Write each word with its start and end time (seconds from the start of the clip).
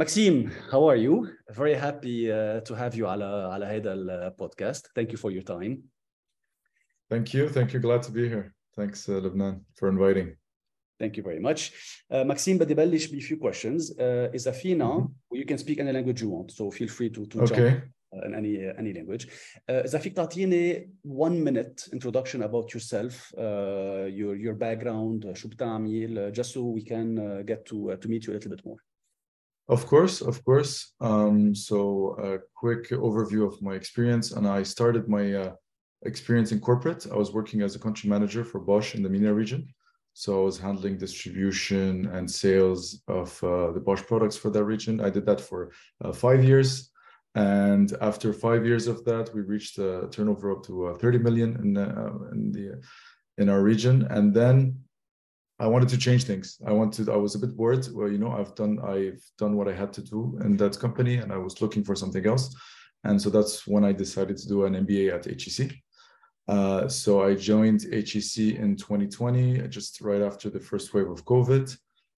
Maxime, 0.00 0.50
how 0.70 0.88
are 0.88 0.96
you? 0.96 1.28
Very 1.50 1.74
happy 1.74 2.30
uh, 2.32 2.60
to 2.60 2.74
have 2.74 2.94
you 2.94 3.06
على 3.06 3.24
على 3.52 3.66
هذا 3.66 3.92
البودكاست. 3.92 4.86
Thank 4.98 5.12
you 5.12 5.16
for 5.16 5.30
your 5.30 5.42
time. 5.42 5.82
Thank 7.10 7.34
you. 7.34 7.48
Thank 7.48 7.72
you. 7.72 7.80
Glad 7.80 8.02
to 8.02 8.10
be 8.12 8.28
here. 8.28 8.54
Thanks, 8.76 9.08
uh, 9.08 9.20
Lebanon, 9.20 9.64
for 9.74 9.88
inviting. 9.88 10.36
Thank 10.98 11.16
you 11.16 11.22
very 11.22 11.40
much. 11.40 11.72
Uh, 12.10 12.24
Maxime, 12.24 12.58
بدي 12.58 12.74
بلش 12.74 13.06
ب 13.06 13.18
few 13.20 13.36
questions. 13.36 13.90
Uh, 13.92 14.34
إذا 14.34 14.50
فينا, 14.50 15.08
Mhm. 15.32 15.38
you 15.38 15.44
can 15.44 15.58
speak 15.58 15.78
any 15.78 15.92
language 15.92 16.22
you 16.22 16.28
want, 16.30 16.50
so 16.50 16.70
feel 16.70 16.88
free 16.88 17.10
to, 17.10 17.26
to 17.26 17.42
Okay. 17.42 17.54
jump 17.54 17.84
uh, 18.14 18.26
in 18.26 18.34
any 18.34 18.56
uh, 18.66 18.80
any 18.80 18.92
language. 18.92 19.26
Uh, 19.26 19.84
إذا 19.84 19.98
فيك 19.98 20.12
تعطيني 20.12 20.90
one 21.04 21.44
minute 21.44 21.88
introduction 21.92 22.42
about 22.42 22.74
yourself, 22.74 23.32
uh, 23.38 24.06
your 24.20 24.34
your 24.36 24.54
background, 24.54 25.24
uh, 25.26 25.32
شو 25.34 25.48
بتعمل, 25.48 26.30
uh, 26.32 26.34
just 26.34 26.52
so 26.52 26.60
we 26.62 26.82
can 26.82 27.18
uh, 27.18 27.42
get 27.42 27.64
to 27.66 27.92
uh, 27.92 27.96
to 27.96 28.08
meet 28.08 28.26
you 28.26 28.32
a 28.32 28.34
little 28.34 28.50
bit 28.50 28.64
more. 28.66 28.80
Of 29.67 29.85
course, 29.87 30.21
of 30.21 30.43
course. 30.43 30.93
Um, 30.99 31.55
so 31.55 32.15
a 32.19 32.39
quick 32.55 32.89
overview 32.89 33.47
of 33.47 33.61
my 33.61 33.73
experience, 33.73 34.31
and 34.31 34.47
I 34.47 34.63
started 34.63 35.07
my 35.07 35.33
uh, 35.33 35.53
experience 36.03 36.51
in 36.51 36.59
corporate. 36.59 37.07
I 37.11 37.15
was 37.15 37.31
working 37.31 37.61
as 37.61 37.75
a 37.75 37.79
country 37.79 38.09
manager 38.09 38.43
for 38.43 38.59
Bosch 38.59 38.95
in 38.95 39.03
the 39.03 39.09
MENA 39.09 39.33
region. 39.33 39.67
So 40.13 40.41
I 40.41 40.43
was 40.43 40.59
handling 40.59 40.97
distribution 40.97 42.07
and 42.07 42.29
sales 42.29 43.01
of 43.07 43.41
uh, 43.43 43.71
the 43.71 43.79
Bosch 43.79 44.01
products 44.01 44.35
for 44.35 44.49
that 44.49 44.65
region. 44.65 44.99
I 44.99 45.09
did 45.09 45.25
that 45.25 45.39
for 45.39 45.71
uh, 46.03 46.11
five 46.11 46.43
years, 46.43 46.91
and 47.35 47.93
after 48.01 48.33
five 48.33 48.65
years 48.65 48.87
of 48.87 49.05
that, 49.05 49.33
we 49.33 49.41
reached 49.41 49.77
a 49.77 50.09
turnover 50.11 50.51
up 50.51 50.65
to 50.65 50.87
uh, 50.87 50.97
30 50.97 51.19
million 51.19 51.55
in 51.63 51.77
uh, 51.77 52.11
in 52.33 52.51
the 52.51 52.81
in 53.37 53.47
our 53.47 53.61
region, 53.61 54.05
and 54.09 54.33
then 54.33 54.83
I 55.61 55.67
wanted 55.67 55.89
to 55.89 55.97
change 55.97 56.23
things. 56.23 56.57
I 56.65 56.71
wanted. 56.71 57.07
I 57.07 57.15
was 57.15 57.35
a 57.35 57.39
bit 57.39 57.55
bored. 57.55 57.87
Well, 57.93 58.11
you 58.11 58.17
know, 58.17 58.31
I've 58.31 58.55
done. 58.55 58.79
I've 58.83 59.23
done 59.37 59.55
what 59.55 59.67
I 59.67 59.73
had 59.73 59.93
to 59.93 60.01
do 60.01 60.19
in 60.43 60.57
that 60.57 60.79
company, 60.79 61.15
and 61.17 61.31
I 61.31 61.37
was 61.37 61.61
looking 61.61 61.83
for 61.83 61.95
something 61.95 62.25
else. 62.25 62.55
And 63.03 63.21
so 63.21 63.29
that's 63.29 63.67
when 63.67 63.83
I 63.85 63.93
decided 63.93 64.37
to 64.37 64.47
do 64.47 64.65
an 64.65 64.73
MBA 64.85 65.13
at 65.13 65.25
HEC. 65.25 65.71
Uh, 66.47 66.87
so 66.87 67.23
I 67.23 67.35
joined 67.35 67.83
HEC 67.83 68.37
in 68.63 68.75
2020, 68.75 69.67
just 69.67 70.01
right 70.01 70.21
after 70.21 70.49
the 70.49 70.59
first 70.59 70.93
wave 70.93 71.09
of 71.09 71.23
COVID, 71.25 71.77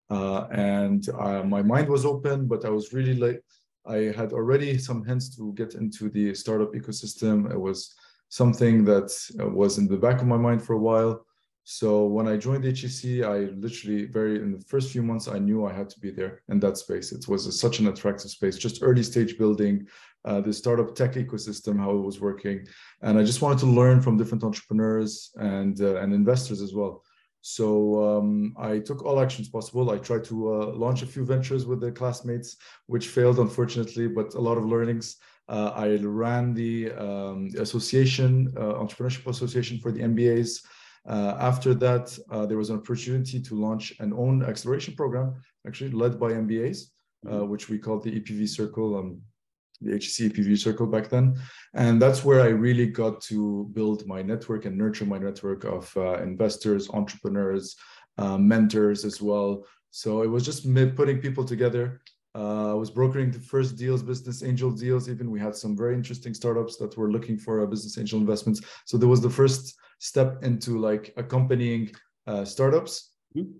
uh, 0.10 0.48
and 0.52 1.08
uh, 1.10 1.44
my 1.44 1.62
mind 1.62 1.90
was 1.90 2.06
open, 2.06 2.48
but 2.48 2.66
I 2.66 2.70
was 2.70 2.94
really 2.94 3.16
like, 3.16 3.42
I 3.86 4.14
had 4.20 4.32
already 4.32 4.78
some 4.78 5.04
hints 5.04 5.36
to 5.36 5.54
get 5.54 5.76
into 5.76 6.10
the 6.10 6.34
startup 6.34 6.74
ecosystem. 6.74 7.52
It 7.52 7.60
was 7.60 7.94
something 8.30 8.86
that 8.86 9.10
was 9.54 9.78
in 9.78 9.88
the 9.88 9.98
back 9.98 10.22
of 10.22 10.28
my 10.28 10.38
mind 10.38 10.64
for 10.64 10.74
a 10.74 10.86
while. 10.90 11.26
So 11.66 12.06
when 12.06 12.28
I 12.28 12.36
joined 12.36 12.66
HEC, 12.66 13.24
I 13.24 13.50
literally 13.56 14.06
very 14.06 14.36
in 14.36 14.52
the 14.52 14.66
first 14.68 14.92
few 14.92 15.02
months 15.02 15.30
I 15.30 15.40
knew 15.40 15.66
I 15.66 15.72
had 15.72 15.90
to 15.92 16.00
be 16.00 16.12
there 16.12 16.42
in 16.50 16.60
that 16.60 16.78
space. 16.78 17.14
It 17.14 17.28
was 17.28 17.48
a, 17.48 17.54
such 17.54 17.80
an 17.80 17.88
attractive 17.88 18.32
space, 18.32 18.58
just 18.58 18.84
early 18.84 19.04
stage 19.04 19.38
building, 19.38 19.88
uh, 20.26 20.42
the 20.42 20.52
startup 20.52 20.94
tech 20.94 21.14
ecosystem, 21.14 21.80
how 21.80 21.92
it 21.92 22.02
was 22.02 22.20
working, 22.20 22.68
and 23.02 23.18
I 23.18 23.24
just 23.24 23.42
wanted 23.42 23.60
to 23.60 23.68
learn 23.68 24.02
from 24.02 24.18
different 24.18 24.44
entrepreneurs 24.44 25.32
and 25.36 25.80
uh, 25.80 25.96
and 26.02 26.14
investors 26.14 26.62
as 26.62 26.74
well. 26.74 27.04
So 27.46 28.18
um, 28.18 28.54
I 28.58 28.80
took 28.80 29.04
all 29.04 29.20
actions 29.20 29.50
possible. 29.50 29.92
I 29.92 29.98
tried 29.98 30.24
to 30.26 30.54
uh, 30.54 30.66
launch 30.68 31.02
a 31.02 31.06
few 31.06 31.26
ventures 31.26 31.66
with 31.66 31.82
the 31.82 31.92
classmates, 31.92 32.56
which 32.88 33.10
failed 33.10 33.40
unfortunately, 33.40 34.08
but 34.08 34.34
a 34.34 34.40
lot 34.40 34.58
of 34.58 34.66
learnings. 34.66 35.18
Uh, 35.50 35.72
I 35.76 35.98
ran 35.98 36.54
the 36.54 36.92
um, 36.94 37.50
association, 37.60 38.54
uh, 38.56 38.76
entrepreneurship 38.82 39.28
association 39.28 39.78
for 39.80 39.92
the 39.92 40.00
MBAs. 40.00 40.62
Uh, 41.06 41.36
after 41.40 41.74
that, 41.74 42.18
uh, 42.32 42.46
there 42.46 42.58
was 42.58 42.70
an 42.70 42.78
opportunity 42.78 43.42
to 43.42 43.56
launch 43.56 43.94
an 44.00 44.14
own 44.14 44.44
acceleration 44.44 44.96
program, 44.96 45.36
actually 45.68 45.92
led 45.92 46.20
by 46.20 46.32
MBAs, 46.32 46.92
uh, 47.30 47.46
which 47.46 47.70
we 47.70 47.78
called 47.78 48.04
the 48.04 48.20
EPV 48.20 48.48
Circle, 48.48 48.98
um, 48.98 49.22
the 49.82 49.92
HEC 49.92 50.32
EPV 50.32 50.58
Circle 50.58 50.88
back 50.88 51.10
then. 51.10 51.38
And 51.74 52.02
that's 52.02 52.24
where 52.24 52.42
I 52.42 52.48
really 52.48 52.88
got 52.88 53.22
to 53.24 53.70
build 53.74 54.08
my 54.08 54.22
network 54.22 54.66
and 54.66 54.78
nurture 54.78 55.06
my 55.06 55.18
network 55.18 55.66
of 55.66 55.92
uh, 55.98 56.22
investors, 56.22 56.90
entrepreneurs, 56.90 57.76
uh, 58.18 58.38
mentors 58.38 59.04
as 59.04 59.22
well. 59.22 59.66
So 59.92 60.22
it 60.22 60.28
was 60.28 60.46
just 60.46 60.66
me 60.66 60.90
putting 60.90 61.20
people 61.20 61.44
together. 61.44 62.02
Uh, 62.36 62.72
I 62.72 62.74
was 62.74 62.90
brokering 62.90 63.30
the 63.30 63.40
first 63.40 63.76
deals, 63.76 64.02
business 64.02 64.42
angel 64.42 64.72
deals. 64.72 65.08
Even 65.08 65.30
we 65.30 65.40
had 65.40 65.56
some 65.56 65.78
very 65.78 65.94
interesting 65.94 66.34
startups 66.34 66.78
that 66.78 66.98
were 66.98 67.12
looking 67.12 67.38
for 67.38 67.60
a 67.60 67.68
business 67.68 67.98
angel 67.98 68.20
investments. 68.20 68.62
So 68.86 68.98
there 68.98 69.10
was 69.10 69.22
the 69.22 69.30
first 69.30 69.76
step 70.04 70.44
into 70.44 70.72
like 70.90 71.14
accompanying 71.24 71.84
uh, 72.28 72.44
startups. 72.54 72.94
Mhm. 73.36 73.54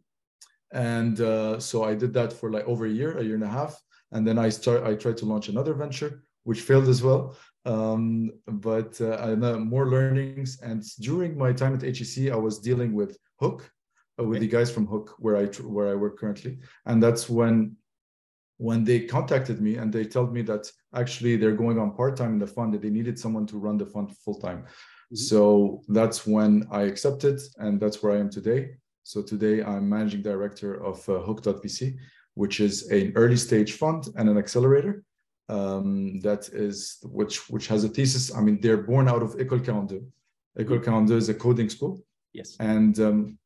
And 0.74 1.16
uh, 1.22 1.60
so 1.60 1.84
I 1.84 1.94
did 1.96 2.12
that 2.14 2.32
for 2.34 2.48
like 2.56 2.66
over 2.66 2.86
a 2.86 2.96
year, 3.00 3.12
a 3.18 3.24
year 3.24 3.36
and 3.36 3.50
a 3.52 3.56
half. 3.60 3.74
And 4.12 4.28
then 4.28 4.38
I 4.46 4.50
start. 4.50 4.80
I 4.90 4.94
tried 5.04 5.18
to 5.22 5.26
launch 5.32 5.48
another 5.50 5.74
venture, 5.74 6.12
which 6.48 6.62
failed 6.70 6.88
as 6.96 7.02
well. 7.08 7.22
Um, 7.66 8.06
but 8.68 8.92
uh, 9.02 9.36
more 9.74 9.88
learnings. 9.96 10.50
And 10.62 10.84
during 11.00 11.32
my 11.38 11.52
time 11.54 11.74
at 11.78 11.84
HEC, 11.98 12.16
I 12.32 12.40
was 12.48 12.60
dealing 12.70 12.92
with 13.00 13.12
Hook, 13.44 13.60
uh, 14.20 14.24
with 14.30 14.38
Okay. 14.38 14.46
the 14.46 14.52
guys 14.58 14.70
from 14.76 14.86
Hook, 14.94 15.08
where 15.24 15.38
I 15.42 15.46
where 15.76 15.90
I 15.94 15.96
work 16.04 16.16
currently. 16.20 16.54
And 16.88 16.98
that's 17.06 17.24
when 17.38 17.56
when 18.58 18.84
they 18.84 19.00
contacted 19.16 19.58
me 19.68 19.74
and 19.80 19.92
they 19.92 20.06
told 20.16 20.30
me 20.38 20.42
that 20.44 20.64
actually 21.02 21.34
they're 21.38 21.60
going 21.64 21.78
on 21.80 21.96
part 22.02 22.14
time 22.20 22.34
in 22.36 22.40
the 22.40 22.54
fund, 22.56 22.74
that 22.74 22.82
they 22.82 22.94
needed 23.00 23.18
someone 23.18 23.46
to 23.48 23.58
run 23.66 23.78
the 23.78 23.86
fund 23.94 24.08
full 24.24 24.40
time. 24.48 24.62
Mhm. 25.14 25.18
So 25.18 25.82
that's 25.88 26.26
when 26.26 26.68
I 26.72 26.84
accepted, 26.84 27.40
and 27.58 27.80
that's 27.80 28.02
where 28.02 28.14
I 28.14 28.20
am 28.20 28.30
today. 28.30 28.78
So 29.04 29.22
today 29.22 29.64
I'm 29.64 29.88
managing 29.90 30.22
director 30.22 30.84
of 30.84 31.08
uh, 31.10 31.20
Hook.vc, 31.20 31.96
which 32.36 32.60
is 32.60 32.90
an 32.90 33.14
early 33.16 33.38
stage 33.38 33.74
fund 33.74 34.08
and 34.18 34.30
an 34.30 34.38
accelerator. 34.38 35.04
Um, 35.50 36.20
that 36.22 36.50
is 36.54 37.00
which 37.04 37.50
which 37.50 37.68
has 37.68 37.84
a 37.84 37.90
thesis. 37.90 38.34
I 38.34 38.42
mean, 38.42 38.60
they're 38.62 38.84
born 38.92 39.08
out 39.08 39.22
of 39.22 39.36
École 39.36 39.64
42. 39.64 40.06
École 40.60 40.84
42 40.84 41.18
is 41.18 41.30
a 41.30 41.34
coding 41.34 41.70
school, 41.70 42.02
Yes. 42.32 42.56
and 42.60 42.98
um, 43.00 43.38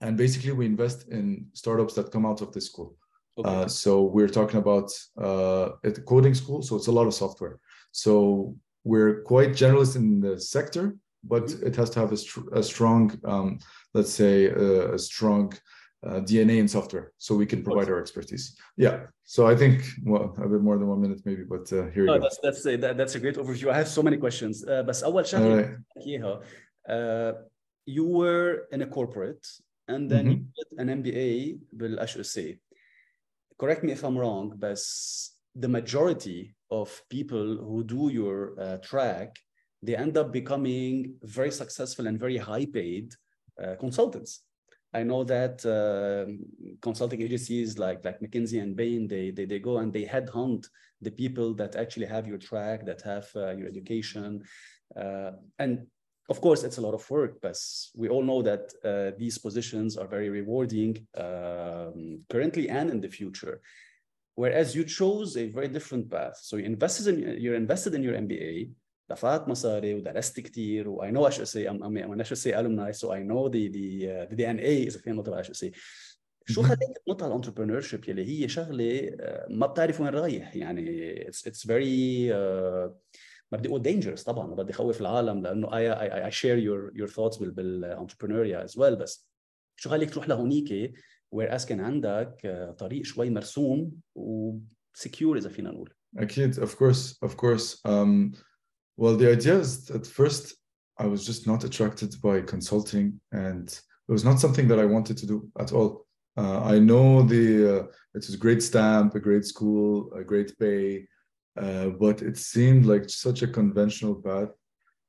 and 0.00 0.16
basically 0.16 0.52
we 0.52 0.66
invest 0.66 1.08
in 1.08 1.46
startups 1.52 1.94
that 1.94 2.10
come 2.10 2.26
out 2.26 2.42
of 2.42 2.52
this 2.52 2.66
school. 2.66 2.96
Okay. 3.38 3.48
Uh, 3.48 3.68
so 3.68 4.02
we're 4.02 4.28
talking 4.28 4.58
about 4.58 4.90
uh, 5.16 5.66
at 5.84 5.94
the 5.94 6.02
coding 6.02 6.34
school, 6.34 6.60
so 6.60 6.76
it's 6.76 6.88
a 6.88 6.92
lot 6.92 7.06
of 7.06 7.14
software. 7.14 7.60
So 7.92 8.56
we're 8.84 9.22
quite 9.22 9.50
generalist 9.50 9.96
in 9.96 10.20
the 10.20 10.40
sector, 10.40 10.96
but 11.24 11.44
mm-hmm. 11.46 11.66
it 11.66 11.76
has 11.76 11.90
to 11.90 12.00
have 12.00 12.12
a, 12.12 12.16
str 12.16 12.40
a 12.52 12.62
strong, 12.62 13.18
um, 13.24 13.58
let's 13.94 14.12
say, 14.12 14.50
uh, 14.50 14.94
a 14.94 14.98
strong 14.98 15.52
uh, 16.06 16.20
DNA 16.20 16.58
in 16.58 16.66
software, 16.66 17.12
so 17.18 17.34
we 17.34 17.46
can 17.46 17.62
provide 17.62 17.88
our 17.88 18.00
expertise. 18.00 18.56
Yeah. 18.76 19.06
So 19.24 19.46
I 19.46 19.54
think 19.54 19.84
well, 20.04 20.34
a 20.36 20.48
bit 20.48 20.60
more 20.60 20.76
than 20.76 20.88
one 20.88 21.00
minute, 21.00 21.20
maybe, 21.24 21.44
but 21.44 21.72
uh, 21.72 21.88
here 21.94 22.04
no, 22.04 22.14
you 22.14 22.20
oh, 22.20 22.28
go. 22.28 22.28
That's 22.42 22.66
a, 22.66 22.76
that, 22.76 22.96
that's 22.96 23.14
a 23.14 23.20
great 23.20 23.36
overview. 23.36 23.70
I 23.70 23.76
have 23.76 23.88
so 23.88 24.02
many 24.02 24.16
questions. 24.16 24.64
Uh, 24.66 24.82
but 24.82 24.96
أول 24.96 25.24
شغلة 25.26 25.78
uh, 26.88 27.32
you 27.86 28.04
were 28.04 28.66
in 28.72 28.82
a 28.82 28.86
corporate 28.86 29.46
and 29.88 30.10
then 30.10 30.26
mm 30.26 30.32
-hmm. 30.32 30.38
you 30.38 30.52
did 30.56 30.68
an 30.80 30.88
MBA 30.88 31.58
بالHEC. 31.76 32.58
Correct 33.56 33.82
me 33.82 33.92
if 33.92 34.02
I'm 34.02 34.18
wrong, 34.18 34.58
but 34.58 34.82
the 35.54 35.68
majority 35.68 36.54
of 36.70 37.02
people 37.10 37.56
who 37.56 37.84
do 37.84 38.10
your 38.10 38.58
uh, 38.58 38.76
track, 38.78 39.36
they 39.82 39.96
end 39.96 40.16
up 40.16 40.32
becoming 40.32 41.14
very 41.22 41.50
successful 41.50 42.06
and 42.06 42.18
very 42.18 42.38
high 42.38 42.66
paid 42.66 43.12
uh, 43.62 43.74
consultants. 43.78 44.44
I 44.94 45.02
know 45.02 45.24
that 45.24 45.64
um 45.64 46.40
consulting 46.82 47.22
agencies 47.22 47.78
like 47.78 48.04
like 48.04 48.20
McKinsey 48.20 48.60
and 48.62 48.76
Bain, 48.76 49.08
they, 49.08 49.30
they 49.30 49.46
they 49.46 49.58
go 49.58 49.78
and 49.78 49.90
they 49.92 50.04
headhunt 50.04 50.66
the 51.00 51.10
people 51.10 51.54
that 51.54 51.76
actually 51.76 52.06
have 52.06 52.26
your 52.26 52.38
track, 52.38 52.84
that 52.84 53.00
have 53.02 53.26
uh, 53.34 53.52
your 53.52 53.68
education, 53.68 54.42
uh, 54.94 55.32
and 55.58 55.86
of 56.28 56.40
course, 56.40 56.62
it's 56.62 56.78
a 56.78 56.80
lot 56.80 56.94
of 56.94 57.08
work, 57.10 57.38
but 57.42 57.58
we 57.94 58.08
all 58.08 58.22
know 58.22 58.42
that 58.42 58.72
uh, 58.84 59.16
these 59.18 59.38
positions 59.38 59.96
are 59.96 60.06
very 60.06 60.30
rewarding 60.30 61.06
um, 61.16 62.22
currently 62.30 62.68
and 62.68 62.90
in 62.90 63.00
the 63.00 63.08
future. 63.08 63.60
Whereas 64.34 64.74
you 64.74 64.84
chose 64.84 65.36
a 65.36 65.46
very 65.56 65.68
different 65.68 66.10
path. 66.10 66.38
So 66.42 66.56
you 66.56 66.64
invested 66.64 67.06
in 67.12 67.16
you're 67.42 67.54
invested 67.64 67.94
in 67.94 68.02
your 68.02 68.14
MBA, 68.14 68.70
دفعت 69.10 69.48
مصاري 69.48 69.94
ودرست 69.94 70.40
كتير 70.40 70.88
و 70.88 71.02
I 71.02 71.10
know 71.10 71.30
HSA 71.34 71.68
I'm, 71.68 71.82
I'm, 71.82 71.96
I'm 71.96 72.12
an 72.12 72.20
HSA 72.20 72.56
alumni 72.56 72.92
so 72.92 73.12
I 73.12 73.22
know 73.22 73.48
the 73.48 73.68
the, 73.68 74.10
uh, 74.10 74.26
the 74.30 74.36
DNA 74.36 74.86
إذا 74.86 74.98
فينا 74.98 75.16
نطلع 75.16 75.42
HSA 75.42 75.70
شو 76.46 76.62
Mhm. 76.62 76.66
خليك 76.66 76.98
تنط 77.06 77.22
على 77.22 77.30
الانتربرنور 77.30 77.82
يلي 78.08 78.24
هي 78.28 78.48
شغله 78.48 79.10
uh, 79.10 79.50
ما 79.50 79.66
بتعرف 79.66 80.00
وين 80.00 80.08
رايح 80.10 80.56
يعني 80.56 81.14
it's 81.30 81.48
it's 81.50 81.62
very 81.66 82.30
uh, 82.30 82.90
ما 83.52 83.58
بدي 83.58 83.68
أقول 83.68 83.82
dangerous 83.82 84.24
طبعا 84.24 84.46
ما 84.46 84.54
بدي 84.54 84.72
خوف 84.72 85.00
العالم 85.00 85.42
لأنه 85.42 85.68
I, 85.68 85.96
I, 85.98 86.30
I 86.30 86.34
share 86.34 86.58
your 86.58 86.92
your 87.00 87.12
thoughts 87.14 87.38
بال 87.40 87.50
بالانتربرنوريا 87.50 88.66
as 88.66 88.70
well 88.70 88.94
بس 88.94 89.28
شو 89.76 89.90
خليك 89.90 90.10
تروح 90.10 90.28
لهونيك 90.28 90.92
whereas 91.35 91.65
كان 91.65 91.79
عندك 91.79 92.41
uh, 92.45 92.75
طريق 92.75 93.05
شوي 93.05 93.29
مرسوم 93.29 93.91
و 94.15 94.57
secure 94.97 95.37
اذا 95.37 95.49
فينا 95.49 95.71
نقول 95.71 95.93
Akid, 96.17 96.57
of 96.57 96.77
course, 96.77 97.17
of 97.21 97.35
course. 97.37 97.79
Um, 97.85 98.33
well, 98.95 99.15
the 99.15 99.31
idea 99.31 99.59
is 99.59 99.89
at 99.91 100.07
first 100.07 100.55
I 100.97 101.05
was 101.05 101.25
just 101.25 101.45
not 101.45 101.63
attracted 101.63 102.15
by 102.21 102.41
consulting, 102.41 103.19
and 103.31 103.67
it 104.07 104.11
was 104.11 104.25
not 104.25 104.39
something 104.39 104.67
that 104.69 104.79
I 104.79 104.85
wanted 104.85 105.17
to 105.17 105.27
do 105.27 105.49
at 105.59 105.71
all. 105.73 106.07
Uh, 106.37 106.61
I 106.63 106.79
know 106.79 107.23
the 107.23 107.45
uh, 107.73 107.83
it's 108.15 108.33
a 108.33 108.37
great 108.37 108.63
stamp, 108.63 109.15
a 109.15 109.19
great 109.19 109.45
school, 109.45 110.11
a 110.13 110.23
great 110.23 110.57
pay, 110.57 111.07
uh, 111.59 111.89
but 111.89 112.21
it 112.21 112.37
seemed 112.37 112.85
like 112.85 113.09
such 113.09 113.41
a 113.41 113.47
conventional 113.47 114.15
path 114.15 114.49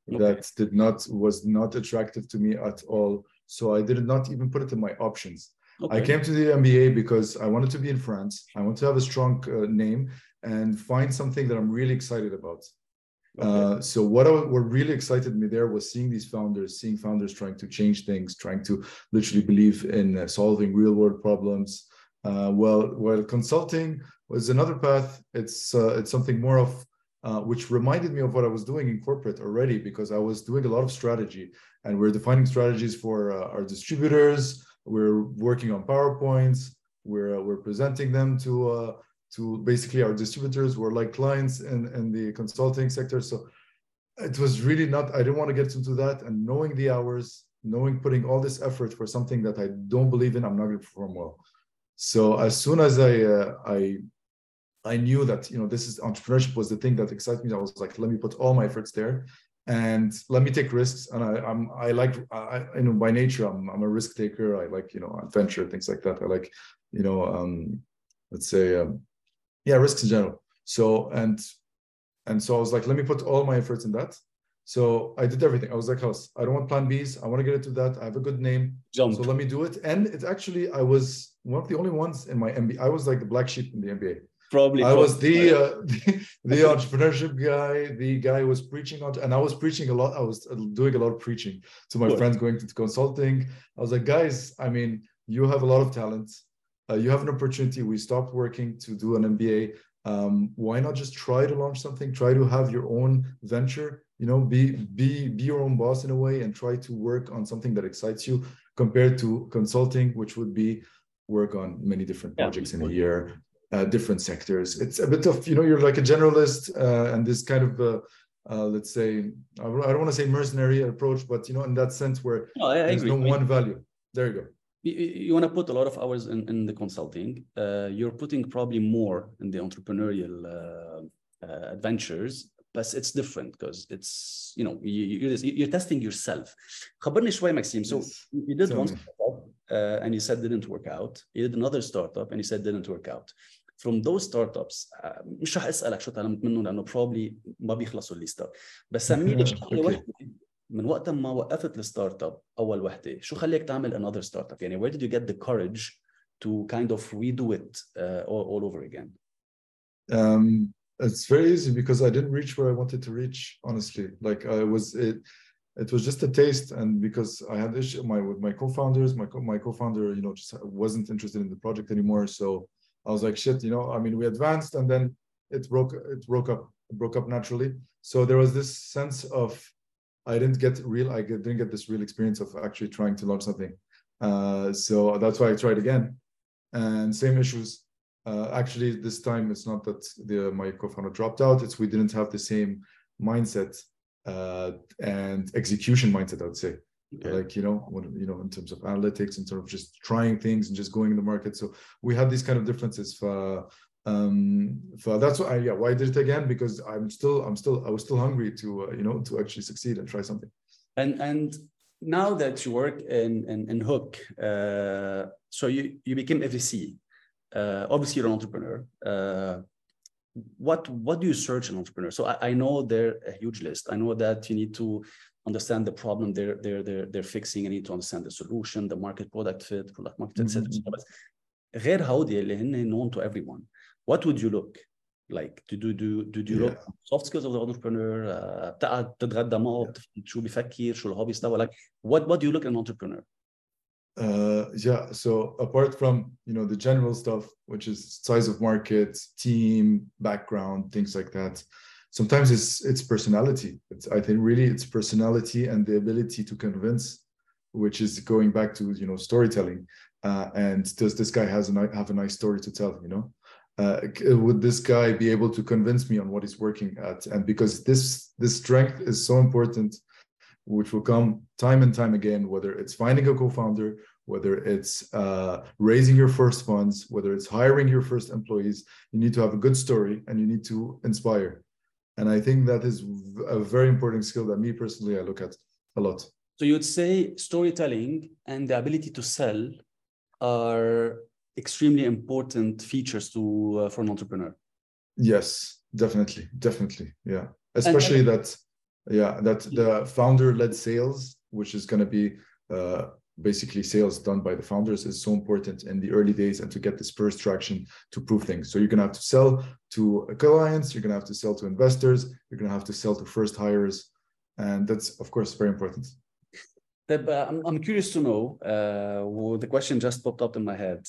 okay. 0.08 0.18
that 0.18 0.50
did 0.56 0.72
not 0.72 1.06
was 1.10 1.46
not 1.46 1.74
attractive 1.74 2.28
to 2.28 2.38
me 2.38 2.56
at 2.56 2.82
all. 2.88 3.26
So 3.46 3.74
I 3.74 3.82
did 3.82 4.06
not 4.06 4.30
even 4.30 4.50
put 4.50 4.62
it 4.62 4.72
in 4.72 4.80
my 4.80 4.92
options. 4.94 5.52
Okay. 5.83 5.97
I 5.97 6.01
came 6.01 6.21
to 6.21 6.31
the 6.31 6.51
MBA 6.51 6.95
because 6.95 7.37
I 7.37 7.47
wanted 7.47 7.69
to 7.71 7.79
be 7.79 7.89
in 7.89 7.97
France. 7.97 8.45
I 8.55 8.61
want 8.61 8.77
to 8.77 8.85
have 8.85 8.97
a 8.97 9.01
strong 9.01 9.43
uh, 9.47 9.67
name 9.69 10.11
and 10.43 10.79
find 10.79 11.13
something 11.13 11.47
that 11.47 11.57
I'm 11.57 11.69
really 11.69 11.93
excited 11.93 12.33
about. 12.33 12.63
Okay. 13.39 13.47
Uh, 13.47 13.81
so 13.81 14.03
what, 14.03 14.27
I, 14.27 14.29
what 14.31 14.59
really 14.59 14.93
excited 14.93 15.35
me 15.35 15.47
there 15.47 15.67
was 15.67 15.91
seeing 15.91 16.09
these 16.09 16.25
founders, 16.25 16.79
seeing 16.79 16.97
founders 16.97 17.33
trying 17.33 17.57
to 17.57 17.67
change 17.67 18.05
things, 18.05 18.37
trying 18.37 18.63
to 18.65 18.83
literally 19.11 19.43
believe 19.43 19.85
in 19.85 20.17
uh, 20.17 20.27
solving 20.27 20.73
real 20.73 20.93
world 20.93 21.21
problems. 21.21 21.87
Uh, 22.23 22.51
well, 22.53 22.87
while 22.95 23.23
consulting 23.23 23.99
was 24.33 24.49
another 24.49 24.75
path. 24.75 25.21
It's 25.33 25.75
uh, 25.75 25.99
it's 25.99 26.11
something 26.11 26.41
more 26.41 26.57
of 26.57 26.85
uh, 27.23 27.41
which 27.41 27.71
reminded 27.71 28.11
me 28.11 28.21
of 28.21 28.33
what 28.33 28.43
I 28.43 28.47
was 28.47 28.65
doing 28.65 28.89
in 28.89 28.99
corporate 28.99 29.39
already 29.39 29.77
because 29.77 30.11
I 30.11 30.17
was 30.17 30.41
doing 30.41 30.65
a 30.65 30.69
lot 30.75 30.83
of 30.83 30.91
strategy 30.91 31.51
and 31.83 31.97
we're 31.97 32.11
defining 32.11 32.45
strategies 32.45 32.95
for 32.95 33.17
uh, 33.31 33.47
our 33.53 33.63
distributors. 33.63 34.65
We're 34.85 35.21
working 35.21 35.71
on 35.71 35.83
PowerPoints. 35.83 36.75
We're 37.03 37.41
we're 37.41 37.57
presenting 37.57 38.11
them 38.11 38.37
to 38.39 38.95
to 39.35 39.57
basically 39.59 40.03
our 40.03 40.13
distributors 40.13 40.77
We're 40.77 40.91
like 40.91 41.11
clients 41.13 41.61
in, 41.61 41.87
in 41.93 42.11
the 42.11 42.31
consulting 42.33 42.89
sector. 42.89 43.19
So 43.19 43.47
it 44.17 44.37
was 44.37 44.61
really 44.61 44.85
not, 44.85 45.13
I 45.15 45.19
didn't 45.19 45.37
want 45.37 45.49
to 45.49 45.55
get 45.55 45.73
into 45.75 45.95
that. 45.95 46.21
And 46.21 46.45
knowing 46.45 46.75
the 46.75 46.91
hours, 46.91 47.45
knowing 47.63 47.99
putting 47.99 48.25
all 48.25 48.39
this 48.39 48.61
effort 48.61 48.93
for 48.93 49.07
something 49.07 49.41
that 49.43 49.57
I 49.57 49.69
don't 49.87 50.09
believe 50.11 50.35
in, 50.35 50.45
I'm 50.45 50.55
not 50.55 50.65
going 50.65 50.79
to 50.79 50.85
perform 50.85 51.15
well. 51.15 51.39
So 51.95 52.37
as 52.37 52.55
soon 52.55 52.79
as 52.79 52.99
I, 52.99 53.23
uh, 53.23 53.55
I, 53.65 53.97
I 54.85 54.97
knew 54.97 55.25
that, 55.25 55.49
you 55.49 55.57
know, 55.57 55.67
this 55.67 55.87
is 55.87 55.99
entrepreneurship 55.99 56.55
was 56.55 56.69
the 56.69 56.75
thing 56.75 56.95
that 56.97 57.11
excited 57.11 57.43
me. 57.43 57.53
I 57.53 57.57
was 57.57 57.77
like, 57.77 57.97
let 57.97 58.11
me 58.11 58.17
put 58.17 58.35
all 58.35 58.53
my 58.53 58.65
efforts 58.65 58.91
there 58.91 59.25
and 59.67 60.13
let 60.29 60.43
me 60.43 60.51
take 60.51 60.73
risks. 60.73 61.09
And 61.11 61.23
I, 61.23 61.37
I'm, 61.45 61.69
I 61.77 61.91
like, 61.91 62.15
I, 62.31 62.65
you 62.75 62.83
know, 62.83 62.93
by 62.93 63.11
nature, 63.11 63.45
I'm, 63.45 63.69
I'm 63.69 63.83
a 63.83 63.87
risk 63.87 64.15
taker. 64.15 64.61
I 64.61 64.67
like, 64.67 64.93
you 64.93 64.99
know, 64.99 65.19
adventure, 65.23 65.65
things 65.67 65.87
like 65.87 66.01
that. 66.01 66.21
I 66.21 66.25
like, 66.25 66.51
you 66.91 67.03
know, 67.03 67.25
um, 67.25 67.79
let's 68.31 68.49
say, 68.49 68.77
um, 68.79 69.01
yeah 69.65 69.75
risks 69.75 70.03
in 70.03 70.09
general 70.09 70.41
so 70.65 71.09
and 71.09 71.39
and 72.27 72.41
so 72.41 72.55
i 72.55 72.59
was 72.59 72.73
like 72.73 72.87
let 72.87 72.97
me 72.97 73.03
put 73.03 73.21
all 73.21 73.43
my 73.45 73.57
efforts 73.57 73.85
in 73.85 73.91
that 73.91 74.15
so 74.65 75.13
i 75.17 75.25
did 75.25 75.43
everything 75.43 75.71
i 75.71 75.75
was 75.75 75.89
like 75.89 75.99
house 75.99 76.29
i 76.37 76.43
don't 76.43 76.53
want 76.53 76.69
plan 76.69 76.87
b's 76.87 77.21
i 77.21 77.27
want 77.27 77.39
to 77.39 77.43
get 77.43 77.55
into 77.55 77.69
that 77.69 77.97
i 78.01 78.05
have 78.05 78.15
a 78.15 78.19
good 78.19 78.39
name 78.39 78.77
Jump. 78.93 79.15
so 79.15 79.21
let 79.21 79.35
me 79.35 79.45
do 79.45 79.63
it 79.63 79.77
and 79.83 80.07
it 80.07 80.23
actually 80.23 80.71
i 80.71 80.81
was 80.81 81.33
one 81.43 81.61
of 81.61 81.67
the 81.67 81.77
only 81.77 81.89
ones 81.89 82.27
in 82.27 82.37
my 82.37 82.51
mba 82.51 82.79
i 82.79 82.89
was 82.89 83.07
like 83.07 83.19
the 83.19 83.25
black 83.25 83.49
sheep 83.49 83.73
in 83.73 83.81
the 83.81 83.87
mba 83.87 84.19
probably 84.51 84.83
i 84.83 84.93
was 84.93 85.17
the, 85.19 85.51
uh, 85.51 85.69
the, 85.83 86.27
the 86.43 86.55
entrepreneurship 86.57 87.33
guy 87.41 87.93
the 87.95 88.19
guy 88.19 88.39
who 88.39 88.47
was 88.47 88.61
preaching 88.61 89.01
on 89.03 89.17
and 89.19 89.33
i 89.33 89.37
was 89.37 89.53
preaching 89.53 89.89
a 89.89 89.93
lot 89.93 90.15
i 90.15 90.21
was 90.21 90.47
doing 90.73 90.95
a 90.95 90.97
lot 90.97 91.11
of 91.11 91.19
preaching 91.19 91.61
to 91.89 91.97
my 91.97 92.15
friends 92.15 92.37
going 92.37 92.57
to 92.57 92.65
consulting 92.73 93.45
i 93.77 93.81
was 93.81 93.91
like 93.91 94.05
guys 94.05 94.53
i 94.59 94.69
mean 94.69 95.01
you 95.27 95.47
have 95.47 95.61
a 95.61 95.65
lot 95.65 95.81
of 95.81 95.93
talent 95.93 96.29
uh, 96.89 96.95
you 96.95 97.09
have 97.09 97.21
an 97.21 97.29
opportunity. 97.29 97.81
We 97.81 97.97
stopped 97.97 98.33
working 98.33 98.77
to 98.79 98.95
do 98.95 99.15
an 99.15 99.37
MBA. 99.37 99.77
Um, 100.05 100.51
why 100.55 100.79
not 100.79 100.95
just 100.95 101.13
try 101.13 101.45
to 101.45 101.55
launch 101.55 101.79
something? 101.79 102.13
Try 102.13 102.33
to 102.33 102.45
have 102.45 102.71
your 102.71 102.89
own 102.89 103.25
venture. 103.43 104.03
You 104.19 104.27
know, 104.27 104.39
be 104.39 104.71
be 104.71 105.29
be 105.29 105.43
your 105.43 105.61
own 105.61 105.77
boss 105.77 106.03
in 106.03 106.11
a 106.11 106.15
way, 106.15 106.41
and 106.41 106.53
try 106.53 106.75
to 106.75 106.93
work 106.93 107.31
on 107.31 107.45
something 107.45 107.73
that 107.75 107.85
excites 107.85 108.27
you, 108.27 108.43
compared 108.75 109.17
to 109.19 109.47
consulting, 109.51 110.11
which 110.11 110.35
would 110.37 110.53
be 110.53 110.83
work 111.27 111.55
on 111.55 111.79
many 111.81 112.03
different 112.05 112.37
projects 112.37 112.73
in 112.73 112.81
a 112.81 112.89
year, 112.89 113.41
uh, 113.72 113.84
different 113.84 114.20
sectors. 114.20 114.80
It's 114.80 114.98
a 114.98 115.06
bit 115.06 115.26
of 115.26 115.46
you 115.48 115.54
know, 115.54 115.62
you're 115.62 115.80
like 115.80 115.98
a 115.98 116.02
generalist, 116.02 116.62
uh, 116.76 117.12
and 117.12 117.26
this 117.26 117.42
kind 117.42 117.64
of 117.64 117.80
uh, 117.80 118.00
uh, 118.50 118.66
let's 118.66 118.92
say 118.92 119.30
I 119.60 119.64
don't 119.64 120.02
want 120.02 120.10
to 120.10 120.18
say 120.20 120.26
mercenary 120.26 120.82
approach, 120.82 121.26
but 121.28 121.48
you 121.48 121.54
know, 121.54 121.64
in 121.64 121.74
that 121.74 121.92
sense 121.92 122.24
where 122.24 122.48
no, 122.56 122.66
I, 122.66 122.74
there's 122.74 123.04
no 123.04 123.16
one 123.16 123.46
value. 123.46 123.82
There 124.14 124.26
you 124.28 124.32
go 124.32 124.46
you, 124.82 124.92
you 125.26 125.34
want 125.34 125.44
to 125.44 125.50
put 125.50 125.68
a 125.68 125.72
lot 125.72 125.86
of 125.86 125.98
hours 125.98 126.26
in, 126.26 126.48
in 126.48 126.66
the 126.66 126.72
consulting. 126.72 127.44
Uh, 127.56 127.88
you're 127.90 128.10
putting 128.10 128.44
probably 128.44 128.78
more 128.78 129.30
in 129.40 129.50
the 129.50 129.58
entrepreneurial 129.58 130.34
uh, 130.44 131.46
uh, 131.46 131.72
adventures, 131.72 132.50
but 132.74 132.92
it's 132.94 133.12
different 133.12 133.52
because 133.52 133.86
it's 133.90 134.52
you 134.56 134.64
know 134.64 134.78
you, 134.82 135.28
are 135.28 135.36
you're 135.36 135.68
testing 135.68 136.00
yourself. 136.02 136.54
خبرني 137.00 137.30
شوي 137.30 137.52
Maxime. 137.52 137.84
So 137.84 137.96
yes. 137.96 138.26
you 138.32 138.54
did 138.54 138.76
one 138.76 138.88
startup 138.88 139.44
uh, 139.70 139.98
and 140.02 140.14
you 140.14 140.20
said 140.20 140.42
didn't 140.42 140.68
work 140.68 140.86
out. 140.86 141.22
You 141.34 141.48
did 141.48 141.56
another 141.56 141.82
startup 141.82 142.30
and 142.30 142.38
you 142.38 142.44
said 142.44 142.62
didn't 142.62 142.88
work 142.88 143.08
out. 143.08 143.32
From 143.77 144.01
those 144.01 144.23
startups 144.25 144.89
uh, 145.03 145.21
مش 145.25 145.57
رح 145.57 145.65
اسالك 145.65 146.01
شو 146.01 146.11
تعلمت 146.11 146.43
منه 146.43 146.63
لأنه 146.63 146.85
probably 146.85 147.33
ما 147.59 147.73
بيخلصوا 147.73 148.15
الليسته 148.15 148.47
بس 148.91 149.07
سمي 149.07 149.35
لي 149.35 149.45
شغله 149.45 150.03
من 150.69 150.85
وقت 150.85 151.09
ما 151.09 151.29
وقفت 151.31 151.77
الستارت 151.77 152.23
اب 152.23 152.39
اول 152.59 152.81
وحده 152.81 153.19
شو 153.21 153.35
خليك 153.35 153.63
تعمل 153.63 153.93
another 153.93 154.21
startup 154.21 154.61
يعني 154.61 154.77
where 154.79 154.93
did 154.93 155.01
you 155.01 155.07
get 155.07 155.27
the 155.27 155.47
courage 155.47 155.99
to 156.43 156.65
kind 156.67 156.91
of 156.91 157.13
redo 157.13 157.53
it 157.53 157.77
uh, 157.97 158.23
all, 158.27 158.45
all 158.51 158.63
over 158.65 158.81
again 158.83 159.09
um 160.11 160.73
it's 161.05 161.25
very 161.33 161.47
easy 161.55 161.71
because 161.71 162.01
i 162.01 162.09
didn't 162.09 162.33
reach 162.39 162.51
where 162.57 162.69
i 162.69 162.75
wanted 162.81 163.01
to 163.03 163.11
reach 163.21 163.59
honestly 163.63 164.07
like 164.27 164.41
i 164.45 164.63
was 164.73 164.95
it 164.95 165.17
it 165.83 165.89
was 165.93 166.01
just 166.09 166.21
a 166.23 166.27
taste 166.41 166.71
and 166.79 167.01
because 167.07 167.31
i 167.53 167.57
had 167.63 167.71
issue 167.81 168.03
my 168.13 168.19
with 168.29 168.39
my 168.47 168.53
co-founders 168.61 169.11
my 169.21 169.27
co- 169.31 169.47
my 169.51 169.57
co-founder 169.65 170.05
you 170.17 170.23
know 170.25 170.33
just 170.41 170.53
wasn't 170.83 171.09
interested 171.13 171.41
in 171.45 171.49
the 171.49 171.61
project 171.65 171.87
anymore 171.95 172.25
so 172.39 172.47
i 173.05 173.11
was 173.11 173.23
like 173.23 173.37
shit 173.37 173.63
you 173.63 173.71
know 173.71 173.91
i 173.91 173.99
mean 173.99 174.17
we 174.17 174.25
advanced 174.25 174.75
and 174.75 174.89
then 174.89 175.15
it 175.51 175.69
broke 175.69 175.93
it 175.93 176.25
broke 176.27 176.49
up 176.49 176.69
broke 176.93 177.15
up 177.15 177.27
naturally 177.27 177.73
so 178.01 178.25
there 178.25 178.37
was 178.37 178.53
this 178.53 178.77
sense 178.77 179.23
of 179.25 179.63
I 180.25 180.39
didn't 180.39 180.59
get 180.59 180.79
real, 180.85 181.11
I 181.11 181.21
didn't 181.21 181.57
get 181.57 181.71
this 181.71 181.89
real 181.89 182.01
experience 182.01 182.39
of 182.39 182.55
actually 182.63 182.89
trying 182.89 183.15
to 183.17 183.25
launch 183.25 183.43
something. 183.43 183.73
Uh, 184.21 184.71
so 184.71 185.17
that's 185.17 185.39
why 185.39 185.51
I 185.51 185.55
tried 185.55 185.77
again. 185.77 186.15
And 186.71 187.15
same 187.15 187.37
issues. 187.37 187.83
Uh, 188.25 188.49
actually, 188.53 188.95
this 188.95 189.21
time 189.21 189.51
it's 189.51 189.67
not 189.67 189.83
that 189.83 190.05
the 190.25 190.49
my 190.51 190.71
co-founder 190.71 191.09
dropped 191.09 191.41
out. 191.41 191.61
It's 191.61 191.77
we 191.77 191.87
didn't 191.87 192.13
have 192.13 192.31
the 192.31 192.39
same 192.39 192.81
mindset 193.21 193.77
uh, 194.25 194.71
and 195.01 195.51
execution 195.55 196.11
mindset. 196.11 196.41
I 196.41 196.45
would 196.45 196.57
say, 196.57 196.77
okay. 197.15 197.31
like 197.31 197.55
you 197.55 197.61
know, 197.61 197.85
when, 197.89 198.13
you 198.15 198.25
know, 198.25 198.41
in 198.41 198.49
terms 198.49 198.71
of 198.71 198.79
analytics, 198.79 199.37
in 199.37 199.45
terms 199.45 199.63
of 199.63 199.67
just 199.67 199.95
trying 200.01 200.39
things 200.39 200.67
and 200.67 200.75
just 200.75 200.91
going 200.91 201.11
in 201.11 201.17
the 201.17 201.23
market. 201.23 201.55
So 201.55 201.73
we 202.01 202.15
had 202.15 202.29
these 202.29 202.43
kind 202.43 202.57
of 202.57 202.65
differences. 202.65 203.15
For, 203.15 203.67
um 204.05 204.79
so 204.97 205.17
that's 205.17 205.39
why 205.39 205.55
I, 205.55 205.57
yeah 205.57 205.71
why 205.71 205.91
I 205.91 205.93
did 205.93 206.09
it 206.09 206.17
again 206.17 206.47
because 206.47 206.81
i'm 206.81 207.09
still 207.09 207.43
i'm 207.43 207.55
still 207.55 207.85
i 207.87 207.89
was 207.89 208.03
still 208.03 208.17
hungry 208.17 208.51
to 208.57 208.89
uh, 208.89 208.91
you 208.91 209.03
know 209.03 209.19
to 209.21 209.39
actually 209.39 209.63
succeed 209.63 209.97
and 209.97 210.07
try 210.07 210.21
something 210.21 210.51
and 210.97 211.21
and 211.21 211.55
now 212.01 212.33
that 212.33 212.65
you 212.65 212.71
work 212.73 213.01
in 213.01 213.49
in, 213.49 213.69
in 213.69 213.79
hook 213.79 214.17
uh 214.41 215.27
so 215.49 215.67
you 215.67 215.99
you 216.03 216.15
became 216.15 216.41
fvc 216.41 216.95
uh 217.55 217.87
obviously 217.89 218.19
you're 218.19 218.27
an 218.27 218.33
entrepreneur 218.33 218.85
uh 219.05 219.61
what 220.57 220.89
what 220.89 221.21
do 221.21 221.27
you 221.27 221.33
search 221.33 221.69
an 221.69 221.77
entrepreneur 221.77 222.11
so 222.11 222.25
i, 222.25 222.49
I 222.49 222.53
know 222.53 222.81
they're 222.81 223.19
a 223.25 223.31
huge 223.31 223.61
list 223.61 223.87
i 223.89 223.95
know 223.95 224.13
that 224.15 224.49
you 224.49 224.55
need 224.55 224.73
to 224.73 225.05
understand 225.46 225.86
the 225.86 225.92
problem 225.92 226.32
they're 226.32 226.58
they're 226.64 226.82
they're, 226.82 227.06
they're 227.12 227.30
fixing. 227.36 227.64
You 227.64 227.70
need 227.70 227.86
to 227.86 227.92
understand 227.96 228.24
the 228.24 228.30
solution, 228.30 228.88
the 228.88 228.96
market 228.96 229.30
product 229.32 229.62
fit, 229.62 229.86
product 229.94 230.18
market 230.18 230.50
fit, 230.50 230.64
mm-hmm. 230.64 231.02
غير 231.76 232.04
هودي 232.04 232.40
اللي 232.40 232.56
هن 232.56 232.90
known 232.90 233.10
to 233.10 233.20
everyone 233.20 233.62
what 234.10 234.24
would 234.26 234.40
you 234.40 234.50
look 234.50 234.78
like 235.30 235.62
to 235.68 235.76
do 235.76 235.92
do 235.92 236.24
do, 236.24 236.42
do 236.42 236.54
you 236.54 236.60
yeah. 236.60 236.66
look 236.66 236.78
soft 237.04 237.26
skills 237.26 237.44
of 237.44 237.52
the 237.52 237.60
entrepreneur 237.60 238.70
بتقعد 238.70 239.14
تتغدى 239.14 239.58
معه 239.58 239.92
شو 240.24 240.40
بيفكر 240.40 240.92
شو 240.92 241.08
الهوبيز 241.08 241.40
تبعه 241.40 241.66
like 241.66 241.70
what 242.06 242.22
what 242.28 242.40
do 242.40 242.46
you 242.46 242.52
look 242.52 242.64
in 242.64 242.68
an 242.68 242.76
entrepreneur 242.76 243.22
uh, 244.20 244.64
yeah 244.86 245.12
so 245.12 245.56
apart 245.60 245.98
from 245.98 246.14
you 246.46 246.54
know 246.54 246.64
the 246.64 246.76
general 246.76 247.14
stuff 247.14 247.44
which 247.66 247.88
is 247.88 247.98
size 248.28 248.48
of 248.48 248.60
market 248.60 249.12
team 249.44 249.84
background 250.20 250.80
things 250.94 251.14
like 251.18 251.30
that 251.38 251.64
sometimes 252.13 252.51
it's 252.51 252.85
it's 252.85 253.01
personality. 253.01 253.79
It's 253.91 254.07
i 254.07 254.21
think 254.21 254.37
really 254.39 254.65
it's 254.73 254.85
personality 254.85 255.67
and 255.67 255.85
the 255.85 255.97
ability 255.97 256.43
to 256.45 256.55
convince 256.55 257.05
which 257.71 258.01
is 258.01 258.19
going 258.19 258.51
back 258.51 258.73
to 258.75 258.83
you 258.93 259.07
know 259.07 259.17
storytelling. 259.17 259.85
Uh, 260.23 260.47
and 260.55 260.95
does 260.95 261.15
this 261.17 261.31
guy 261.31 261.45
has 261.45 261.69
a 261.69 261.73
have 261.93 262.09
a 262.09 262.19
nice 262.21 262.35
story 262.35 262.59
to 262.61 262.71
tell 262.71 262.99
you 263.03 263.09
know? 263.13 263.23
Uh, 263.79 263.99
would 264.43 264.61
this 264.61 264.79
guy 264.79 265.11
be 265.11 265.29
able 265.35 265.49
to 265.49 265.63
convince 265.63 266.07
me 266.11 266.19
on 266.19 266.29
what 266.29 266.43
he's 266.43 266.59
working 266.59 266.95
at? 267.09 267.25
And 267.25 267.45
because 267.45 267.83
this 267.83 268.33
this 268.37 268.55
strength 268.55 269.01
is 269.01 269.25
so 269.29 269.39
important 269.39 269.95
which 270.65 270.93
will 270.93 271.01
come 271.01 271.41
time 271.57 271.81
and 271.83 271.93
time 271.93 272.13
again 272.13 272.47
whether 272.47 272.71
it's 272.79 272.93
finding 272.93 273.27
a 273.27 273.33
co-founder 273.41 273.97
whether 274.25 274.53
it's 274.73 275.13
uh, 275.13 275.55
raising 275.77 276.15
your 276.15 276.29
first 276.39 276.65
funds 276.65 277.07
whether 277.09 277.33
it's 277.33 277.47
hiring 277.47 277.87
your 277.89 278.05
first 278.11 278.29
employees 278.29 278.85
you 279.11 279.19
need 279.19 279.33
to 279.33 279.41
have 279.41 279.53
a 279.53 279.63
good 279.65 279.75
story 279.75 280.21
and 280.27 280.39
you 280.39 280.47
need 280.47 280.63
to 280.63 281.01
inspire 281.03 281.63
and 282.17 282.29
i 282.29 282.39
think 282.39 282.65
that 282.65 282.83
is 282.83 283.03
a 283.47 283.59
very 283.59 283.89
important 283.89 284.23
skill 284.25 284.45
that 284.45 284.59
me 284.59 284.71
personally 284.71 285.17
i 285.17 285.21
look 285.21 285.41
at 285.41 285.55
a 285.97 286.01
lot 286.01 286.25
so 286.59 286.65
you'd 286.65 286.85
say 286.85 287.35
storytelling 287.35 288.29
and 288.45 288.67
the 288.67 288.77
ability 288.77 289.09
to 289.11 289.23
sell 289.23 289.69
are 290.41 291.17
extremely 291.57 292.05
important 292.05 292.81
features 292.81 293.29
to 293.31 293.83
uh, 293.85 293.89
for 293.89 294.01
an 294.01 294.09
entrepreneur. 294.09 294.55
Yes, 295.17 295.81
definitely, 295.95 296.49
definitely, 296.59 297.13
yeah. 297.25 297.47
Especially 297.75 298.19
and, 298.19 298.27
that, 298.27 298.55
yeah, 299.09 299.39
that 299.41 299.61
the 299.61 300.05
founder-led 300.05 300.75
sales, 300.75 301.37
which 301.51 301.75
is 301.75 301.85
going 301.85 301.99
to 301.99 302.05
be 302.05 302.35
uh, 302.71 303.09
basically 303.41 303.83
sales 303.83 304.19
done 304.19 304.41
by 304.41 304.55
the 304.55 304.61
founders, 304.61 305.05
is 305.05 305.21
so 305.21 305.33
important 305.33 305.83
in 305.83 305.99
the 305.99 306.11
early 306.11 306.33
days 306.33 306.59
and 306.59 306.71
to 306.71 306.79
get 306.79 306.97
this 306.97 307.11
first 307.11 307.39
traction 307.39 307.85
to 308.11 308.21
prove 308.21 308.43
things. 308.43 308.71
So 308.71 308.79
you're 308.79 308.87
going 308.87 308.99
to 308.99 309.05
have 309.05 309.13
to 309.13 309.21
sell 309.21 309.65
to 309.91 310.27
clients, 310.37 310.93
you're 310.93 311.01
going 311.01 311.09
to 311.09 311.19
have 311.19 311.25
to 311.25 311.33
sell 311.33 311.55
to 311.55 311.65
investors, 311.65 312.33
you're 312.49 312.59
going 312.59 312.69
to 312.69 312.73
have 312.73 312.85
to 312.85 312.93
sell 312.93 313.15
to 313.15 313.25
first 313.25 313.55
hires, 313.55 314.11
and 314.57 314.87
that's 314.87 315.19
of 315.19 315.31
course 315.31 315.53
very 315.53 315.69
important. 315.69 316.07
I'm, 317.49 317.61
I'm 317.65 317.79
curious 317.79 318.11
to 318.13 318.21
know. 318.21 318.57
Uh, 318.63 319.57
the 319.57 319.67
question 319.67 319.99
just 319.99 320.23
popped 320.23 320.41
up 320.41 320.55
in 320.55 320.63
my 320.63 320.75
head 320.75 321.05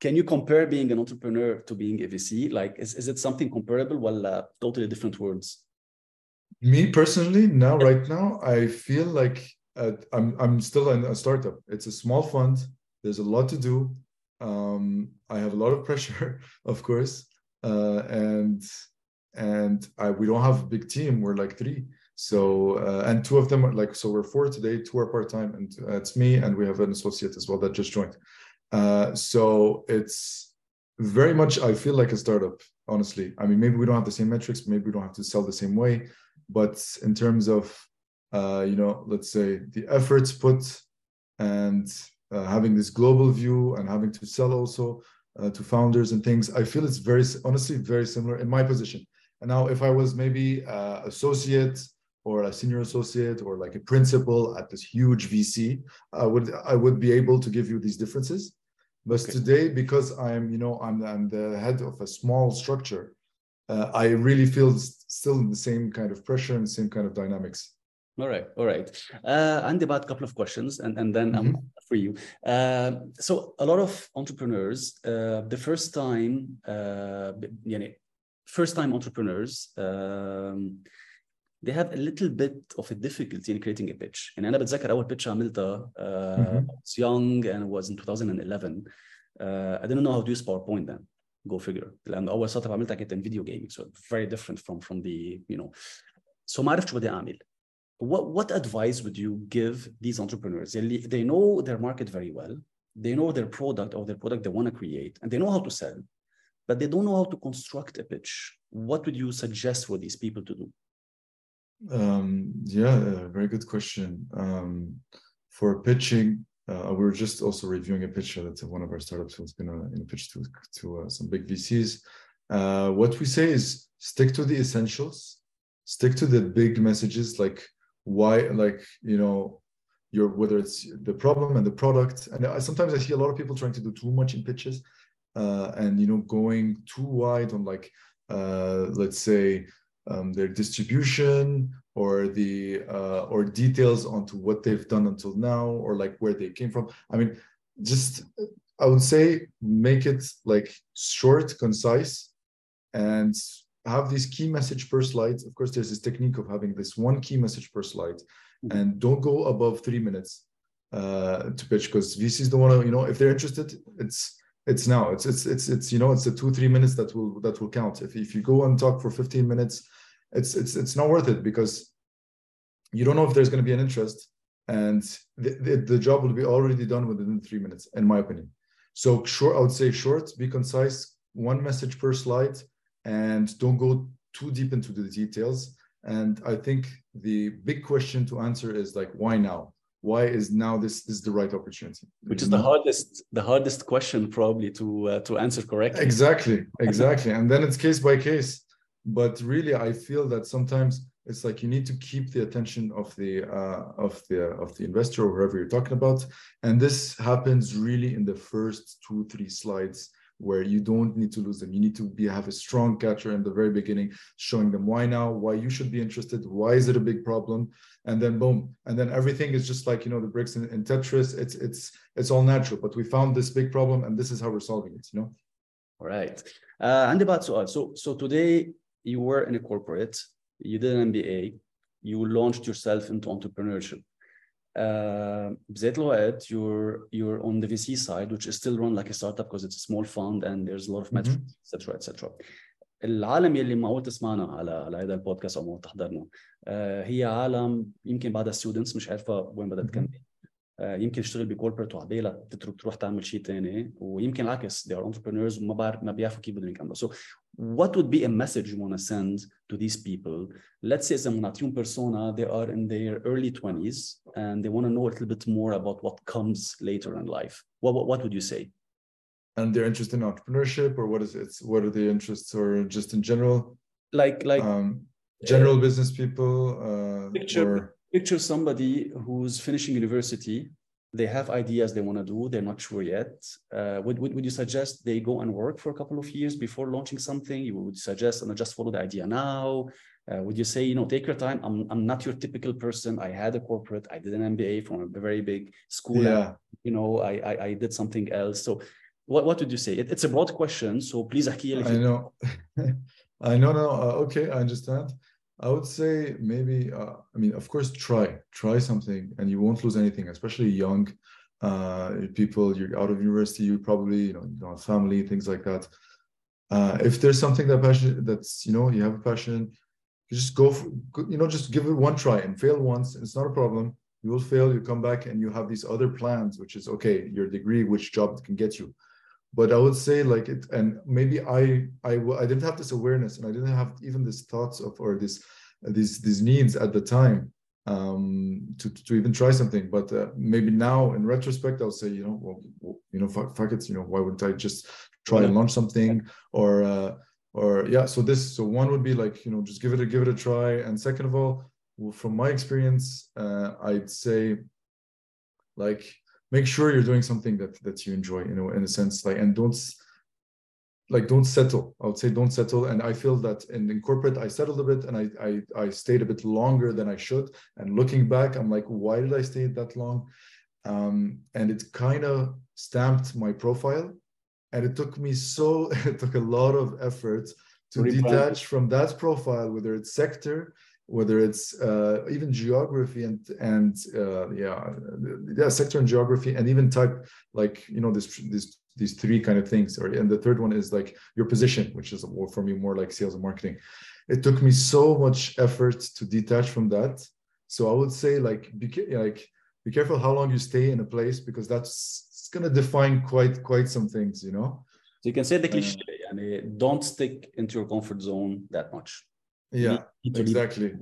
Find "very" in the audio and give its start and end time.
31.00-31.34, 46.98-47.24, 47.76-48.06, 94.11-94.27, 102.08-102.32, 113.28-113.48, 213.50-213.70, 295.20-295.40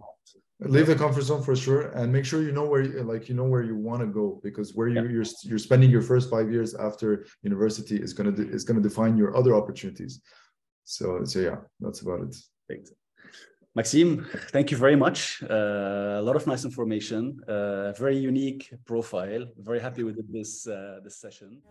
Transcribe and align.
leave 0.61 0.89
the 0.89 0.95
comfort 0.95 1.23
zone 1.23 1.43
for 1.43 1.55
sure 1.55 1.83
and 1.93 2.13
make 2.13 2.25
sure 2.25 2.43
you 2.43 2.51
know 2.51 2.65
where 2.65 2.83
you, 2.83 3.03
like 3.05 3.29
you 3.29 3.35
know 3.35 3.45
where 3.45 3.63
you 3.63 3.77
want 3.77 4.01
to 4.01 4.07
go 4.07 4.41
because 4.43 4.75
where 4.75 4.89
you, 4.89 4.97
yeah. 4.97 5.09
you're 5.09 5.25
you're 5.45 5.59
spending 5.59 5.91
your 5.91 6.03
first 6.03 6.29
five 6.29 6.51
years 6.51 6.75
after 6.75 7.25
university 7.43 7.97
is 7.97 8.13
going 8.13 8.35
to 8.35 8.51
is 8.51 8.65
going 8.65 8.81
to 8.81 8.87
define 8.89 9.17
your 9.17 9.37
other 9.37 9.55
opportunities 9.55 10.21
so 10.85 11.25
so 11.25 11.39
yeah 11.39 11.57
that's 11.81 12.01
about 12.01 12.21
it 12.23 12.35
Thanks. 12.69 12.93
Maxime, 13.75 14.27
thank 14.51 14.71
you 14.71 14.77
very 14.77 14.97
much. 14.97 15.43
Uh, 15.43 16.19
a 16.19 16.23
lot 16.23 16.37
of 16.37 16.47
nice 16.47 16.65
information, 16.65 17.41
uh, 17.49 17.93
very 17.93 18.19
unique 18.19 18.71
profile. 18.85 19.47
Very 19.57 19.81
happy 19.81 20.03
with 20.03 20.17
this 20.33 20.67
uh, 20.67 21.01
this 21.05 21.17
session. 21.17 21.63